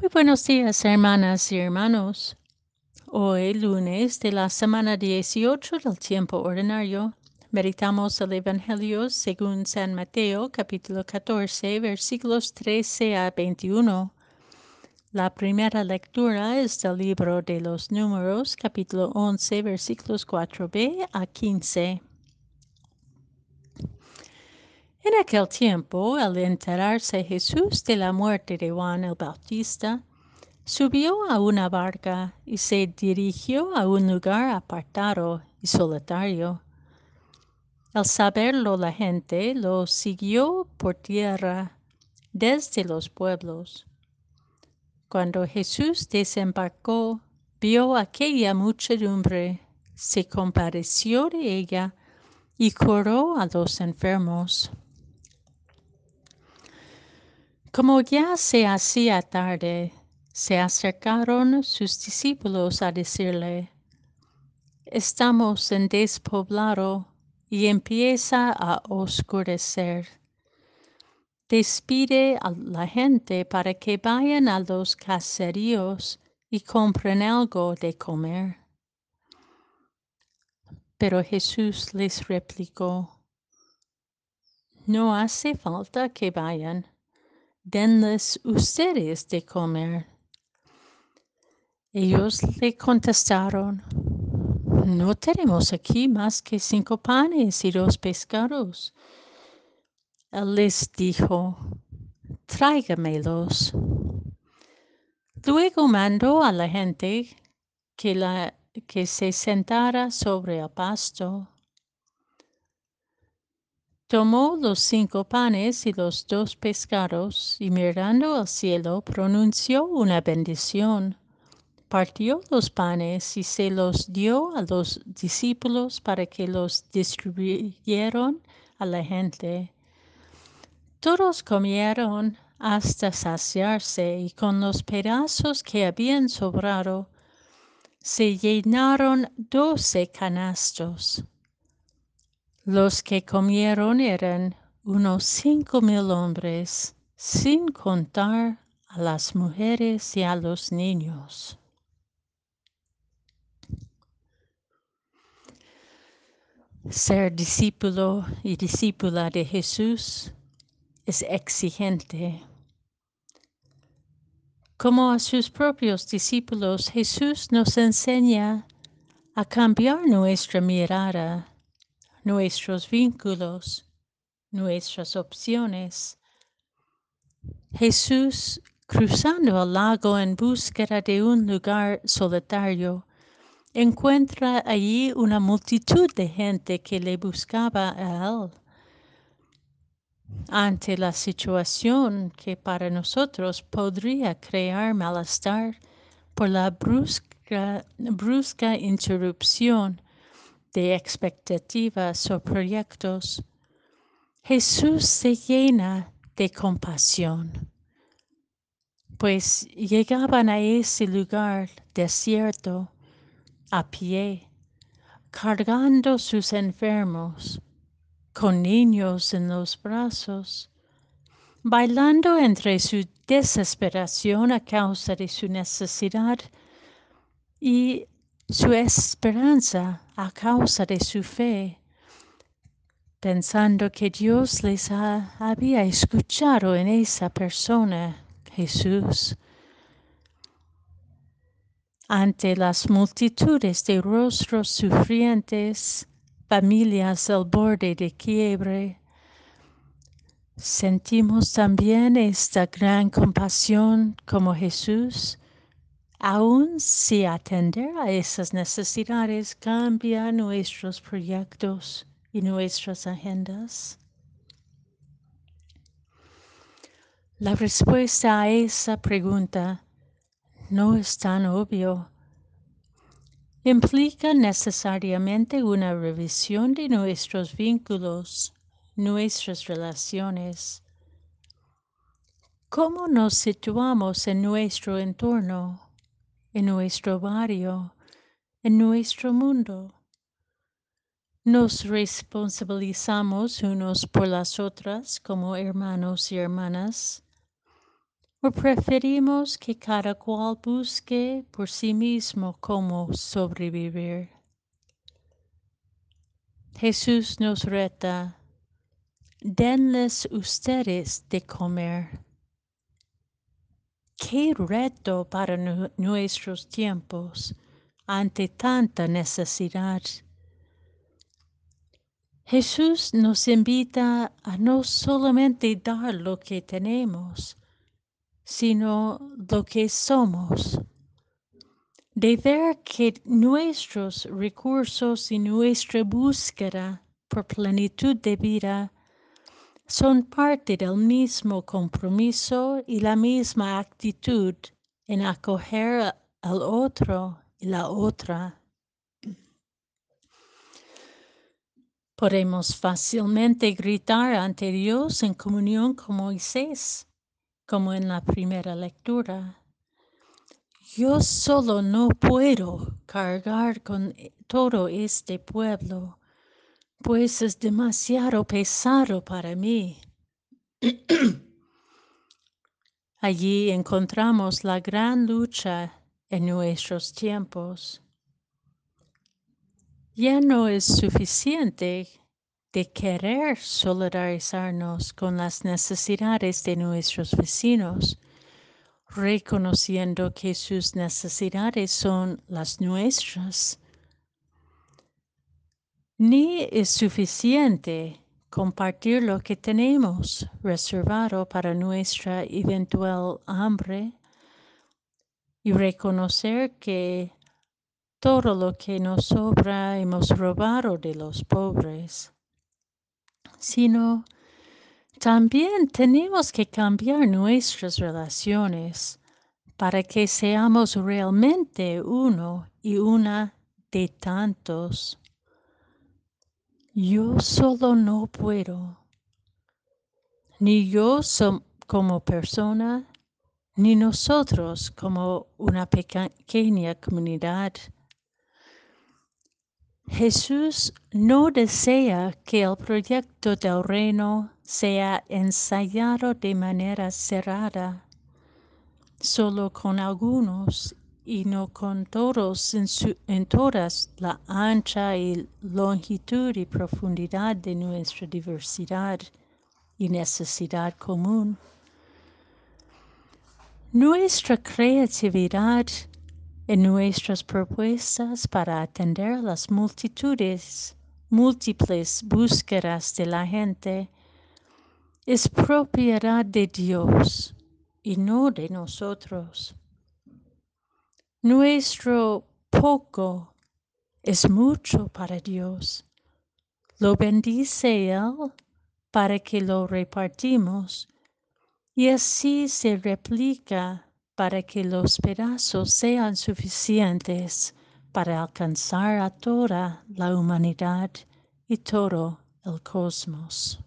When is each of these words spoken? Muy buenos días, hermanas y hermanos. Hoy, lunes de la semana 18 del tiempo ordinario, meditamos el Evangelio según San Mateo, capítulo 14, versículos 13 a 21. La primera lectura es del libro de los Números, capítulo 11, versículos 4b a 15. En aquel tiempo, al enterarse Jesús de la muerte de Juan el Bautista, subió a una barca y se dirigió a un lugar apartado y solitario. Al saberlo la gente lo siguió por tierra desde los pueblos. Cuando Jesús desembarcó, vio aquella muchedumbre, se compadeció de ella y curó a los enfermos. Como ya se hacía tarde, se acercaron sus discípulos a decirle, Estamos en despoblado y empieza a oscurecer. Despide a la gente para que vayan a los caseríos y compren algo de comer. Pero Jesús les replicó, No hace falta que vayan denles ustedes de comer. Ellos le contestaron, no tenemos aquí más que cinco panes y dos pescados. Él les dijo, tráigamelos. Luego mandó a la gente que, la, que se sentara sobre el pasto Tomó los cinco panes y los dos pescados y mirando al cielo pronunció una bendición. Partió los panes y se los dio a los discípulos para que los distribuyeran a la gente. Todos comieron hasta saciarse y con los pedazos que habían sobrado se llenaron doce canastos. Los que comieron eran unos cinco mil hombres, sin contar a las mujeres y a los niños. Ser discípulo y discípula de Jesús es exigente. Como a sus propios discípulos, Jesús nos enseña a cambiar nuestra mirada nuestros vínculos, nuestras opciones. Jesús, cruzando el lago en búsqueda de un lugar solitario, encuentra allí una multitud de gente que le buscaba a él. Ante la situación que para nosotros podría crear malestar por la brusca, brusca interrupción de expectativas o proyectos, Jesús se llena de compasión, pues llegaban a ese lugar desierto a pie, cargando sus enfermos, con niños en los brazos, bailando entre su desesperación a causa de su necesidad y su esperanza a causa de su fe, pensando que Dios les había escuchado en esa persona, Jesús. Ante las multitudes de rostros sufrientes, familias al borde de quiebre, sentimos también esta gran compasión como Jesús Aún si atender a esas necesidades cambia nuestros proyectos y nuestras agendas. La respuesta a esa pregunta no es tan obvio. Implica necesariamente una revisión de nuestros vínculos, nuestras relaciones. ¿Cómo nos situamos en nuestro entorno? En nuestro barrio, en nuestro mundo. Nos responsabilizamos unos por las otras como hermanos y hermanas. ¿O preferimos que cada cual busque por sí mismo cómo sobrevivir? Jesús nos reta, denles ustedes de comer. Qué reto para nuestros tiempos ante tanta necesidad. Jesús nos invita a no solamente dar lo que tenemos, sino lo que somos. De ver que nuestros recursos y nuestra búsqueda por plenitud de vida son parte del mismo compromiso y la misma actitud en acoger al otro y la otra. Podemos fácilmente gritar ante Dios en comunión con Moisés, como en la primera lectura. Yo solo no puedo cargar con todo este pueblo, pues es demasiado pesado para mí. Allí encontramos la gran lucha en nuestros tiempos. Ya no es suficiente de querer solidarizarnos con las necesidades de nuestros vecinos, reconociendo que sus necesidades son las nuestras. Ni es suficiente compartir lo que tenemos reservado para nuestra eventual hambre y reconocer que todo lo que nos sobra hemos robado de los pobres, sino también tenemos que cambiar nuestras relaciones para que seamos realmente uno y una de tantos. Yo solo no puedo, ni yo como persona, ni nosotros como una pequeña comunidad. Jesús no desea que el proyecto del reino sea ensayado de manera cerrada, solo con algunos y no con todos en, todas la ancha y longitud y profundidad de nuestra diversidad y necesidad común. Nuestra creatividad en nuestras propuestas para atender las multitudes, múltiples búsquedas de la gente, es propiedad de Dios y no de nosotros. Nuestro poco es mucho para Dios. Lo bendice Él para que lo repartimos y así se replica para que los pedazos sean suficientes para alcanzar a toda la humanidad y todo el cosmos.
Muy 0.00 0.08
buenos 0.10 0.46
días, 0.46 0.82
hermanas 0.86 1.52
y 1.52 1.58
hermanos. 1.58 2.34
Hoy, 3.04 3.52
lunes 3.52 4.18
de 4.18 4.32
la 4.32 4.48
semana 4.48 4.96
18 4.96 5.76
del 5.76 5.98
tiempo 5.98 6.38
ordinario, 6.38 7.12
meditamos 7.50 8.18
el 8.22 8.32
Evangelio 8.32 9.10
según 9.10 9.66
San 9.66 9.92
Mateo, 9.92 10.48
capítulo 10.48 11.04
14, 11.04 11.80
versículos 11.80 12.54
13 12.54 13.14
a 13.14 13.30
21. 13.30 14.10
La 15.12 15.34
primera 15.34 15.84
lectura 15.84 16.58
es 16.58 16.80
del 16.80 16.96
libro 16.96 17.42
de 17.42 17.60
los 17.60 17.92
Números, 17.92 18.56
capítulo 18.56 19.10
11, 19.14 19.60
versículos 19.60 20.26
4b 20.26 21.10
a 21.12 21.26
15. 21.26 22.00
En 25.02 25.14
aquel 25.18 25.48
tiempo, 25.48 26.16
al 26.16 26.36
enterarse 26.36 27.24
Jesús 27.24 27.82
de 27.84 27.96
la 27.96 28.12
muerte 28.12 28.58
de 28.58 28.70
Juan 28.70 29.02
el 29.04 29.14
Bautista, 29.14 30.02
subió 30.64 31.24
a 31.30 31.40
una 31.40 31.70
barca 31.70 32.34
y 32.44 32.58
se 32.58 32.86
dirigió 32.86 33.74
a 33.74 33.88
un 33.88 34.12
lugar 34.12 34.50
apartado 34.50 35.42
y 35.62 35.66
solitario. 35.68 36.60
Al 37.94 38.04
saberlo 38.04 38.76
la 38.76 38.92
gente 38.92 39.54
lo 39.54 39.86
siguió 39.86 40.68
por 40.76 40.96
tierra 40.96 41.78
desde 42.34 42.84
los 42.84 43.08
pueblos. 43.08 43.86
Cuando 45.08 45.46
Jesús 45.46 46.10
desembarcó, 46.10 47.20
vio 47.58 47.96
aquella 47.96 48.52
muchedumbre, 48.52 49.60
se 49.94 50.28
compadeció 50.28 51.30
de 51.30 51.56
ella 51.56 51.94
y 52.58 52.70
curó 52.72 53.38
a 53.38 53.48
los 53.50 53.80
enfermos. 53.80 54.70
Como 57.72 58.00
ya 58.00 58.36
se 58.36 58.66
hacía 58.66 59.22
tarde, 59.22 59.92
se 60.32 60.58
acercaron 60.58 61.62
sus 61.62 62.04
discípulos 62.04 62.82
a 62.82 62.90
decirle, 62.90 63.70
Estamos 64.86 65.70
en 65.70 65.86
despoblado 65.86 67.06
y 67.48 67.66
empieza 67.66 68.50
a 68.50 68.82
oscurecer. 68.88 70.08
Despide 71.48 72.38
a 72.42 72.50
la 72.50 72.88
gente 72.88 73.44
para 73.44 73.72
que 73.74 73.98
vayan 73.98 74.48
a 74.48 74.58
los 74.58 74.96
caseríos 74.96 76.18
y 76.50 76.62
compren 76.62 77.22
algo 77.22 77.76
de 77.76 77.96
comer. 77.96 78.56
Pero 80.98 81.22
Jesús 81.22 81.94
les 81.94 82.26
replicó, 82.26 83.20
No 84.86 85.14
hace 85.14 85.54
falta 85.54 86.08
que 86.08 86.32
vayan 86.32 86.84
denles 87.62 88.40
ustedes 88.44 89.28
de 89.28 89.44
comer. 89.44 90.06
Ellos 91.92 92.40
le 92.60 92.76
contestaron, 92.76 93.82
no 94.86 95.14
tenemos 95.14 95.72
aquí 95.72 96.08
más 96.08 96.40
que 96.40 96.58
cinco 96.58 96.96
panes 96.96 97.64
y 97.64 97.70
dos 97.70 97.98
pescados. 97.98 98.94
Él 100.30 100.54
les 100.54 100.90
dijo, 100.96 101.56
tráigamelos. 102.46 103.72
Luego 105.44 105.88
mandó 105.88 106.42
a 106.44 106.52
la 106.52 106.68
gente 106.68 107.28
que, 107.96 108.14
la, 108.14 108.54
que 108.86 109.06
se 109.06 109.32
sentara 109.32 110.10
sobre 110.10 110.60
el 110.60 110.70
pasto 110.70 111.48
Tomó 114.10 114.58
los 114.60 114.80
cinco 114.80 115.22
panes 115.22 115.86
y 115.86 115.92
los 115.92 116.26
dos 116.26 116.56
pescados 116.56 117.56
y 117.60 117.70
mirando 117.70 118.34
al 118.34 118.48
cielo 118.48 119.02
pronunció 119.02 119.84
una 119.84 120.20
bendición. 120.20 121.16
Partió 121.88 122.40
los 122.50 122.70
panes 122.70 123.36
y 123.36 123.44
se 123.44 123.70
los 123.70 124.12
dio 124.12 124.56
a 124.56 124.62
los 124.62 125.00
discípulos 125.04 126.00
para 126.00 126.26
que 126.26 126.48
los 126.48 126.90
distribuyeran 126.90 128.40
a 128.80 128.86
la 128.86 129.04
gente. 129.04 129.72
Todos 130.98 131.44
comieron 131.44 132.36
hasta 132.58 133.12
saciarse 133.12 134.18
y 134.18 134.32
con 134.32 134.60
los 134.60 134.82
pedazos 134.82 135.62
que 135.62 135.86
habían 135.86 136.28
sobrado 136.28 137.08
se 138.00 138.36
llenaron 138.36 139.30
doce 139.36 140.10
canastos. 140.10 141.22
Los 142.66 143.02
que 143.02 143.24
comieron 143.24 144.00
eran 144.00 144.54
unos 144.84 145.24
cinco 145.24 145.80
mil 145.80 146.10
hombres, 146.10 146.94
sin 147.16 147.68
contar 147.68 148.58
a 148.88 149.00
las 149.00 149.34
mujeres 149.34 150.14
y 150.14 150.22
a 150.22 150.36
los 150.36 150.70
niños. 150.70 151.58
Ser 156.90 157.34
discípulo 157.34 158.26
y 158.42 158.56
discípula 158.56 159.30
de 159.30 159.44
Jesús 159.44 160.30
es 161.06 161.22
exigente. 161.22 162.42
Como 164.76 165.10
a 165.10 165.18
sus 165.18 165.48
propios 165.48 166.06
discípulos, 166.06 166.90
Jesús 166.90 167.50
nos 167.52 167.78
enseña 167.78 168.66
a 169.34 169.44
cambiar 169.46 170.06
nuestra 170.06 170.60
mirada 170.60 171.49
nuestros 172.24 172.88
vínculos, 172.88 173.84
nuestras 174.50 175.16
opciones. 175.16 176.18
Jesús, 177.72 178.60
cruzando 178.86 179.62
el 179.62 179.72
lago 179.72 180.18
en 180.18 180.34
búsqueda 180.36 181.00
de 181.00 181.22
un 181.22 181.46
lugar 181.46 182.00
solitario, 182.04 183.06
encuentra 183.72 184.62
allí 184.66 185.12
una 185.14 185.38
multitud 185.38 186.12
de 186.14 186.28
gente 186.28 186.80
que 186.80 186.98
le 186.98 187.16
buscaba 187.16 187.90
a 187.90 188.28
él. 188.28 188.50
Ante 190.48 190.96
la 190.96 191.12
situación 191.12 192.32
que 192.36 192.56
para 192.56 192.90
nosotros 192.90 193.62
podría 193.62 194.34
crear 194.38 194.94
malestar 194.94 195.76
por 196.34 196.48
la 196.48 196.70
brusca, 196.70 197.84
brusca 197.98 198.76
interrupción 198.76 200.00
de 200.72 200.94
expectativas 200.94 202.30
o 202.30 202.40
proyectos, 202.40 203.42
Jesús 204.42 205.04
se 205.06 205.34
llena 205.34 206.12
de 206.36 206.50
compasión, 206.50 207.70
pues 209.18 209.68
llegaban 209.74 210.48
a 210.48 210.58
ese 210.58 211.06
lugar 211.06 211.68
desierto 211.94 212.90
a 213.70 213.88
pie, 213.90 214.48
cargando 215.30 216.18
sus 216.18 216.52
enfermos, 216.52 217.60
con 218.32 218.62
niños 218.62 219.34
en 219.34 219.48
los 219.48 219.80
brazos, 219.80 220.70
bailando 221.62 222.38
entre 222.38 222.78
su 222.78 223.06
desesperación 223.26 224.52
a 224.52 224.60
causa 224.60 225.14
de 225.14 225.28
su 225.28 225.48
necesidad 225.48 226.38
y 227.60 228.06
su 228.48 228.72
esperanza 228.72 230.02
a 230.22 230.30
causa 230.30 230.84
de 230.84 231.00
su 231.00 231.22
fe, 231.22 231.78
pensando 233.20 233.90
que 233.90 234.10
Dios 234.10 234.62
les 234.62 234.90
había 234.90 235.82
escuchado 235.82 236.76
en 236.76 236.88
esa 236.88 237.30
persona, 237.30 238.22
Jesús. 238.52 239.34
Ante 242.06 242.54
las 242.54 242.90
multitudes 242.90 243.82
de 243.86 244.02
rostros 244.02 244.68
sufrientes, 244.68 246.06
familias 246.48 247.30
al 247.30 247.46
borde 247.46 247.94
de 247.94 248.10
quiebre, 248.10 249.00
sentimos 250.56 251.50
también 251.54 252.18
esta 252.18 252.66
gran 252.66 253.08
compasión 253.08 254.16
como 254.26 254.54
Jesús 254.54 255.39
Aún 256.22 256.80
si 256.80 257.24
atender 257.24 257.96
a 257.96 258.10
esas 258.10 258.52
necesidades 258.52 259.54
cambia 259.54 260.30
nuestros 260.30 261.00
proyectos 261.00 262.06
y 262.30 262.42
nuestras 262.42 263.06
agendas. 263.06 263.98
La 267.38 267.54
respuesta 267.54 268.42
a 268.42 268.50
esa 268.50 269.00
pregunta 269.00 269.82
no 270.68 270.94
es 270.94 271.16
tan 271.16 271.46
obvio. 271.46 272.10
Implica 273.64 274.34
necesariamente 274.34 275.62
una 275.62 275.94
revisión 275.94 276.74
de 276.74 276.90
nuestros 276.90 277.56
vínculos, 277.56 278.52
nuestras 278.94 279.64
relaciones. 279.64 280.82
¿Cómo 282.68 283.08
nos 283.08 283.32
situamos 283.32 284.26
en 284.26 284.42
nuestro 284.42 284.98
entorno? 284.98 285.89
En 286.52 286.66
nuestro 286.66 287.20
barrio, 287.20 287.94
en 288.62 288.78
nuestro 288.78 289.32
mundo. 289.32 289.94
Nos 291.44 291.84
responsabilizamos 291.84 293.62
unos 293.62 294.06
por 294.06 294.28
las 294.28 294.60
otras 294.60 295.18
como 295.20 295.56
hermanos 295.56 296.30
y 296.32 296.36
hermanas. 296.36 297.22
¿O 298.42 298.50
preferimos 298.50 299.58
que 299.58 299.78
cada 299.78 300.14
cual 300.14 300.58
busque 300.62 301.44
por 301.50 301.68
sí 301.68 301.94
mismo 301.94 302.56
cómo 302.60 303.12
sobrevivir? 303.12 304.30
Jesús 306.78 307.38
nos 307.40 307.64
reta, 307.64 308.38
denles 309.42 310.26
ustedes 310.30 311.28
de 311.28 311.42
comer. 311.42 312.29
Qué 314.20 314.52
reto 314.54 315.24
para 315.24 315.56
nuestros 315.96 316.68
tiempos 316.68 317.54
ante 318.06 318.48
tanta 318.48 319.08
necesidad. 319.08 320.02
Jesús 322.44 323.14
nos 323.14 323.48
invita 323.48 324.32
a 324.42 324.58
no 324.58 324.84
solamente 324.84 325.74
dar 325.82 326.14
lo 326.14 326.38
que 326.38 326.60
tenemos, 326.60 327.56
sino 328.44 329.18
lo 329.50 329.64
que 329.64 329.88
somos. 329.88 330.78
De 332.14 332.36
ver 332.36 332.82
que 332.84 333.14
nuestros 333.24 334.26
recursos 334.26 335.32
y 335.32 335.38
nuestra 335.38 336.04
búsqueda 336.04 337.02
por 337.26 337.46
plenitud 337.46 338.16
de 338.16 338.36
vida 338.36 338.92
son 339.90 340.22
parte 340.22 340.76
del 340.76 340.96
mismo 340.96 341.62
compromiso 341.62 342.82
y 342.86 343.00
la 343.00 343.16
misma 343.16 343.80
actitud 343.80 344.54
en 345.08 345.22
acoger 345.26 346.14
al 346.42 346.62
otro 346.62 347.40
y 347.58 347.66
la 347.66 347.88
otra. 347.88 348.62
Podemos 352.14 352.76
fácilmente 352.76 353.72
gritar 353.72 354.34
ante 354.34 354.70
Dios 354.70 355.24
en 355.24 355.34
comunión 355.34 355.94
con 355.94 356.16
Moisés, 356.16 357.08
como 357.66 357.92
en 357.92 358.06
la 358.06 358.20
primera 358.20 358.76
lectura. 358.76 359.60
Yo 360.94 361.20
solo 361.20 361.82
no 361.82 362.10
puedo 362.10 362.94
cargar 363.06 363.82
con 363.82 364.14
todo 364.46 364.86
este 364.86 365.40
pueblo, 365.40 366.19
pues 367.02 367.42
es 367.42 367.58
demasiado 367.58 368.44
pesado 368.44 369.24
para 369.24 369.56
mí. 369.56 370.00
Allí 373.18 373.70
encontramos 373.70 374.64
la 374.64 374.80
gran 374.80 375.26
lucha 375.26 375.92
en 376.28 376.46
nuestros 376.46 377.12
tiempos. 377.12 378.02
Ya 380.14 380.40
no 380.40 380.68
es 380.68 380.84
suficiente 380.84 382.08
de 382.72 382.92
querer 382.92 383.58
solidarizarnos 383.58 385.12
con 385.12 385.36
las 385.36 385.64
necesidades 385.64 386.62
de 386.62 386.76
nuestros 386.76 387.34
vecinos, 387.36 388.18
reconociendo 389.08 390.32
que 390.32 390.54
sus 390.54 390.94
necesidades 390.94 391.90
son 391.90 392.42
las 392.46 392.80
nuestras. 392.80 393.79
Ni 396.22 396.68
es 396.70 396.90
suficiente 396.90 398.20
compartir 398.50 399.22
lo 399.22 399.40
que 399.40 399.56
tenemos 399.56 400.46
reservado 400.62 401.48
para 401.48 401.72
nuestra 401.72 402.44
eventual 402.44 403.40
hambre 403.46 404.12
y 405.62 405.72
reconocer 405.72 406.72
que 406.72 407.32
todo 408.18 408.54
lo 408.54 408.76
que 408.76 409.00
nos 409.00 409.28
sobra 409.28 409.98
hemos 409.98 410.28
robado 410.28 410.98
de 410.98 411.14
los 411.14 411.42
pobres, 411.42 412.30
sino 413.58 414.22
también 415.18 415.88
tenemos 415.88 416.52
que 416.52 416.66
cambiar 416.66 417.26
nuestras 417.26 417.96
relaciones 417.96 419.18
para 419.78 420.02
que 420.02 420.26
seamos 420.26 420.96
realmente 420.96 422.02
uno 422.02 422.66
y 422.82 422.98
una 422.98 423.54
de 423.90 424.08
tantos. 424.08 425.19
Yo 426.92 427.38
solo 427.38 427.94
no 427.94 428.26
puedo, 428.26 428.98
ni 430.58 430.90
yo 430.90 431.20
como 431.86 432.18
persona, 432.18 433.06
ni 433.76 433.94
nosotros 433.94 434.90
como 434.90 435.46
una 435.56 435.86
pequeña 435.86 436.96
comunidad. 436.96 437.74
Jesús 440.08 440.92
no 441.12 441.52
desea 441.52 442.32
que 442.44 442.62
el 442.62 442.76
proyecto 442.76 443.54
del 443.54 443.84
reino 443.84 444.50
sea 444.62 445.22
ensayado 445.28 446.34
de 446.34 446.56
manera 446.56 447.12
cerrada, 447.12 448.04
solo 449.20 449.70
con 449.72 450.00
algunos 450.00 450.96
y 451.30 451.44
no 451.44 451.68
con 451.68 452.06
todos 452.06 452.74
en, 452.74 453.46
todas 453.46 454.10
la 454.18 454.40
ancha 454.48 455.16
y 455.16 455.48
longitud 455.62 456.56
y 456.56 456.66
profundidad 456.66 457.54
de 457.54 457.76
nuestra 457.76 458.26
diversidad 458.26 459.20
y 459.96 460.08
necesidad 460.08 460.92
común. 460.96 461.56
Nuestra 463.92 464.56
creatividad 464.56 465.86
en 466.66 466.82
nuestras 466.82 467.44
propuestas 467.44 468.48
para 468.48 468.82
atender 468.82 469.38
las 469.38 469.70
multitudes, 469.70 470.96
múltiples 471.28 472.24
búsquedas 472.24 473.14
de 473.14 473.26
la 473.26 473.46
gente, 473.46 474.10
es 475.24 475.48
propiedad 475.48 476.44
de 476.44 476.66
Dios 476.66 477.54
y 478.02 478.16
no 478.16 478.50
de 478.50 478.68
nosotros. 478.68 479.76
Nuestro 481.42 482.44
poco 482.68 483.54
es 484.22 484.50
mucho 484.50 485.08
para 485.08 485.38
Dios. 485.40 486.04
Lo 486.98 487.16
bendice 487.16 488.10
Él 488.10 488.52
para 489.10 489.38
que 489.38 489.62
lo 489.62 489.86
repartimos 489.86 491.08
y 491.94 492.08
así 492.08 492.68
se 492.68 492.98
replica 492.98 494.06
para 494.34 494.62
que 494.62 494.84
los 494.84 495.18
pedazos 495.18 495.94
sean 495.94 496.36
suficientes 496.36 497.74
para 498.12 498.42
alcanzar 498.42 499.20
a 499.20 499.30
toda 499.30 500.04
la 500.08 500.36
humanidad 500.36 501.10
y 501.66 501.78
todo 501.78 502.38
el 502.66 502.82
cosmos. 502.82 503.80